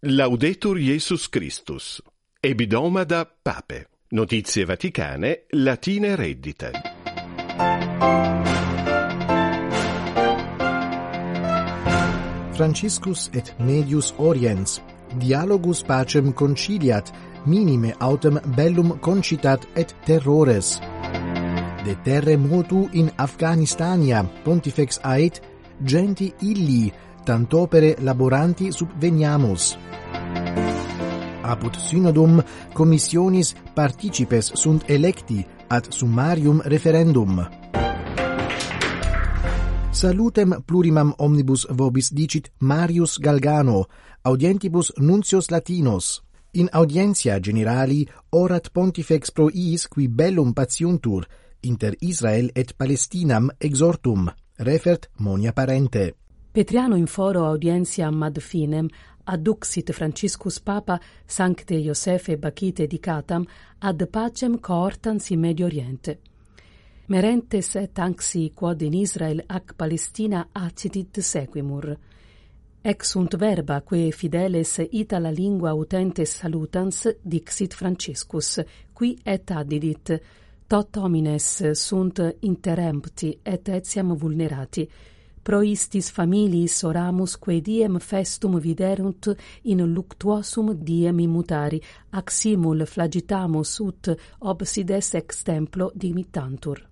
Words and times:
Laudetur 0.00 0.78
Jesus 0.78 1.28
Christus. 1.28 2.00
Ebidoma 2.40 3.04
da 3.04 3.24
Pape. 3.24 3.88
Notizie 4.10 4.64
Vaticane, 4.64 5.46
Latine 5.50 6.14
reddite. 6.14 6.70
Franciscus 12.52 13.28
et 13.32 13.52
Medius 13.58 14.14
Oriens. 14.18 14.80
Dialogus 15.18 15.82
pacem 15.82 16.32
conciliat, 16.32 17.10
minime 17.46 17.92
autem 17.98 18.38
bellum 18.54 19.00
concitat 19.00 19.66
et 19.74 19.96
terrores. 20.04 20.78
De 21.84 21.96
terre 22.04 22.36
motu 22.36 22.88
in 22.92 23.10
Afghanistania, 23.16 24.22
pontifex 24.44 25.00
ait, 25.02 25.42
genti 25.82 26.32
illi, 26.40 26.92
tant'opere 27.28 27.96
laboranti 28.00 28.72
subveniamus. 28.72 29.76
Apud 31.42 31.74
synodum 31.76 32.42
commissionis 32.72 33.54
participes 33.74 34.52
sunt 34.54 34.88
electi 34.88 35.44
ad 35.68 35.90
summarium 35.92 36.62
referendum. 36.64 37.42
Salutem 39.92 40.62
plurimam 40.64 41.12
omnibus 41.18 41.66
vobis 41.68 42.12
dicit 42.12 42.48
Marius 42.60 43.18
Galgano, 43.18 43.88
audientibus 44.22 44.92
nuncios 44.96 45.50
latinos. 45.50 46.22
In 46.52 46.68
audientia 46.72 47.40
generali 47.40 48.06
orat 48.30 48.70
pontifex 48.72 49.30
pro 49.30 49.50
iis 49.52 49.84
qui 49.88 50.08
bellum 50.08 50.54
patiuntur, 50.54 51.28
inter 51.60 51.94
Israel 52.00 52.50
et 52.54 52.72
Palestinam 52.72 53.50
exhortum, 53.60 54.30
refert 54.56 55.10
monia 55.18 55.52
parente. 55.52 56.27
Petriano 56.50 56.96
in 56.96 57.06
foro 57.06 57.44
audientiam 57.44 58.22
ad 58.22 58.38
finem 58.40 58.88
adduxit 59.24 59.92
Franciscus 59.92 60.60
Papa 60.60 60.98
Sancte 61.26 61.74
Iosephe 61.74 62.38
Bacite 62.38 62.86
dicatam 62.86 63.46
ad 63.78 64.06
pacem 64.08 64.58
cohortans 64.58 65.28
in 65.30 65.40
Medio 65.40 65.66
Oriente. 65.66 66.18
Merentes 67.08 67.74
et 67.74 67.98
anxi 67.98 68.52
quod 68.54 68.80
in 68.80 68.94
Israel 68.94 69.42
ac 69.46 69.74
Palestina 69.76 70.48
accitit 70.52 71.20
sequimur. 71.20 71.96
Ex 72.80 73.10
sunt 73.10 73.36
verba 73.36 73.82
quae 73.82 74.10
fideles 74.10 74.78
itala 74.90 75.30
lingua 75.30 75.74
utentes 75.74 76.38
salutans 76.38 77.14
dixit 77.22 77.74
Franciscus, 77.74 78.60
qui 78.92 79.18
et 79.22 79.50
addidit, 79.50 80.22
tot 80.66 80.96
homines 80.96 81.72
sunt 81.72 82.20
interempti 82.40 83.38
et 83.42 83.68
etiam 83.68 84.16
vulnerati, 84.16 84.88
pro 85.42 85.62
istis 85.62 86.10
familiis 86.12 86.82
oramus 86.84 87.36
quae 87.36 87.60
diem 87.60 87.98
festum 88.00 88.58
viderunt 88.60 89.30
in 89.64 89.84
luctuosum 89.94 90.74
diem 90.84 91.18
immutari, 91.20 91.80
aximul 92.10 92.86
flagitamus 92.86 93.78
ut 93.80 94.12
obsides 94.40 95.14
ex 95.14 95.42
templo 95.44 95.90
dimitantur. 95.94 96.84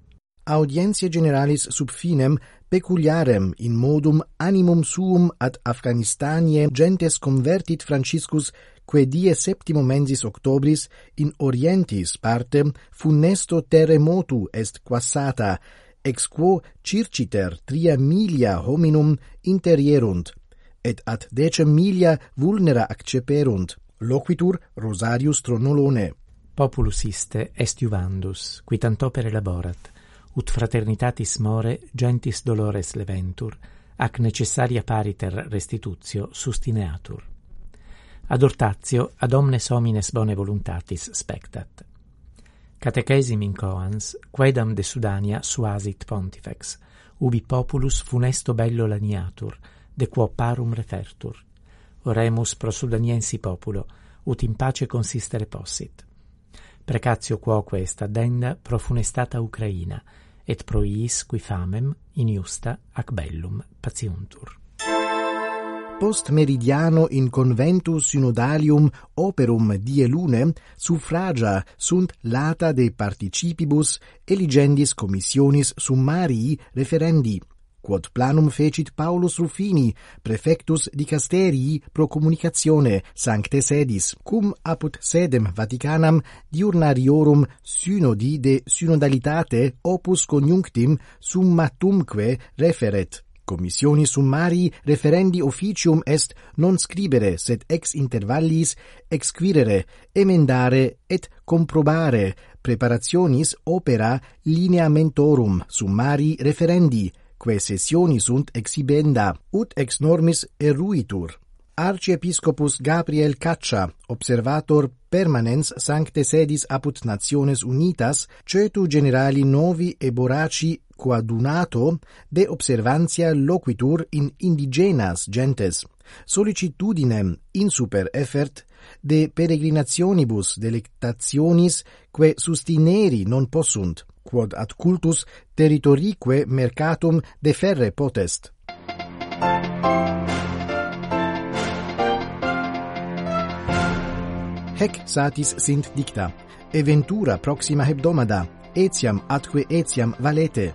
Audientiae 0.47 1.11
generalis 1.11 1.67
sub 1.75 1.91
finem 1.91 2.37
peculiarem 2.71 3.53
in 3.59 3.75
modum 3.75 4.21
animum 4.39 4.85
suum 4.85 5.31
ad 5.41 5.59
Afghanistanie 5.65 6.69
gentes 6.71 7.19
convertit 7.19 7.83
Franciscus 7.83 8.53
quae 8.87 9.07
die 9.11 9.35
septimo 9.35 9.83
mensis 9.83 10.23
octobris 10.25 10.87
in 11.17 11.33
orientis 11.39 12.15
partem 12.19 12.71
funesto 12.93 13.61
terremotu 13.63 14.47
est 14.53 14.81
quassata 14.85 15.59
ex 16.07 16.29
quo 16.29 16.61
circiter 16.83 17.59
tria 17.65 17.97
milia 17.99 18.61
hominum 18.63 19.17
interierunt, 19.43 20.33
et 20.81 21.01
ad 21.05 21.27
decem 21.31 21.73
milia 21.75 22.15
vulnera 22.37 22.87
acceperunt, 22.89 23.75
loquitur 23.99 24.61
Rosarius 24.75 25.41
Tronolone. 25.43 26.13
Populus 26.55 27.03
iste 27.05 27.51
est 27.53 27.83
juvandus, 27.83 28.63
qui 28.65 28.79
tant'opere 28.79 29.31
laborat, 29.31 29.91
ut 30.37 30.51
fraternitatis 30.51 31.39
more 31.41 31.79
gentis 31.93 32.43
dolores 32.45 32.95
leventur, 32.95 33.57
ac 33.97 34.19
necessaria 34.21 34.83
pariter 34.83 35.47
restitutio 35.51 36.29
sustineatur. 36.33 37.23
Ad 38.29 38.43
ortatio 38.43 39.13
ad 39.17 39.33
omnes 39.33 39.71
homines 39.71 40.13
bone 40.13 40.35
voluntatis 40.35 41.11
spectat. 41.13 41.96
Catechesim 42.79 43.43
in 43.43 43.55
coans, 43.55 44.17
quaedam 44.31 44.75
de 44.75 44.83
Sudania 44.83 45.43
suasit 45.43 46.05
pontifex, 46.05 46.79
ubi 47.19 47.41
populus 47.43 48.03
funesto 48.03 48.55
bello 48.55 48.87
laniatur, 48.87 49.59
de 49.95 50.09
quo 50.09 50.29
parum 50.29 50.73
refertur. 50.73 51.45
Oremus 52.05 52.55
pro 52.55 52.71
Sudaniensi 52.71 53.39
populo, 53.39 53.87
ut 54.25 54.43
in 54.43 54.55
pace 54.55 54.87
consistere 54.87 55.47
possit. 55.47 56.05
Precatio 56.85 57.39
quoque 57.39 57.81
est 57.81 58.03
addenda 58.03 58.57
pro 58.61 58.79
funestata 58.79 59.41
Ucraina, 59.41 60.03
et 60.45 60.63
pro 60.63 60.85
iis 60.85 61.25
qui 61.27 61.41
famem 61.41 61.93
in 62.13 62.29
justa, 62.29 62.79
ac 62.93 63.11
bellum 63.11 63.65
patiuntur. 63.81 64.66
Post 65.99 66.29
meridiano 66.29 67.07
in 67.09 67.31
conventus 67.31 68.09
synodalium 68.11 68.91
operum 69.15 69.79
die 69.79 70.07
lune 70.07 70.53
suffragia 70.77 71.65
sunt 71.77 72.13
lata 72.21 72.73
de 72.73 72.91
participibus 72.91 73.99
eligendis 74.25 74.93
commissionis 74.93 75.73
summarii 75.77 76.59
referendi 76.75 77.41
quod 77.87 78.09
planum 78.13 78.49
fecit 78.51 78.91
Paulus 78.91 79.39
Ruffini, 79.39 79.95
prefectus 80.23 80.89
dicasterii 80.93 81.83
pro 81.93 82.07
communicatione 82.07 83.03
sancte 83.15 83.61
sedis, 83.61 84.15
cum 84.23 84.55
apud 84.63 84.99
sedem 85.01 85.47
Vaticanam 85.55 86.23
diurnariorum 86.49 87.47
synodi 87.63 88.39
de 88.39 88.57
synodalitate 88.65 89.77
opus 89.83 90.25
conjunctim 90.27 90.99
summatumque 91.19 92.37
referet. 92.57 93.26
Commissioni 93.47 94.07
summari 94.07 94.73
referendi 94.83 95.41
officium 95.41 96.01
est 96.03 96.35
non 96.57 96.77
scribere, 96.79 97.37
sed 97.39 97.63
ex 97.69 97.93
intervallis 97.95 98.75
exquirere, 99.07 99.87
emendare 100.11 100.99
et 101.07 101.29
comprobare 101.45 102.35
preparationis 102.61 103.55
opera 103.63 104.21
lineamentorum 104.43 105.63
summari 105.69 106.35
referendi, 106.41 107.07
quae 107.37 107.61
sessioni 107.61 108.19
sunt 108.19 108.51
exhibenda, 108.51 109.31
ut 109.53 109.79
ex 109.79 110.01
normis 110.01 110.43
eruitur. 110.59 111.39
Arciepiscopus 111.79 112.81
Gabriel 112.81 113.37
Caccia, 113.37 113.87
observator 114.09 114.91
permanens 115.09 115.75
sancte 115.77 116.25
sedis 116.25 116.65
apud 116.67 116.99
Nationes 117.05 117.63
Unitas, 117.63 118.27
cetu 118.43 118.89
generali 118.89 119.45
novi 119.45 119.95
e 119.99 120.11
boraci 120.11 120.81
coadunato 120.97 121.99
de 122.29 122.47
observantia 122.49 123.35
loquitur 123.35 124.07
in 124.11 124.33
indigenas 124.39 125.27
gentes, 125.31 125.85
solicitudinem 126.25 127.37
in 127.53 127.71
super 127.71 128.11
effert 128.13 128.65
de 129.03 129.29
peregrinationibus 129.29 130.57
delectationis 130.59 131.85
que 132.13 132.35
sustineri 132.37 133.25
non 133.25 133.47
possunt, 133.47 134.05
quod 134.23 134.55
ad 134.55 134.75
cultus 134.77 135.25
territorique 135.55 136.45
mercatum 136.47 137.21
deferre 137.41 137.93
potest. 137.93 138.53
Hec 144.77 145.01
satis 145.09 145.55
sint 145.57 145.89
dicta, 145.95 146.33
eventura 146.73 147.39
proxima 147.39 147.85
hebdomada, 147.89 148.45
etiam 148.75 149.23
atque 149.29 149.65
etiam 149.71 150.13
valete, 150.21 150.75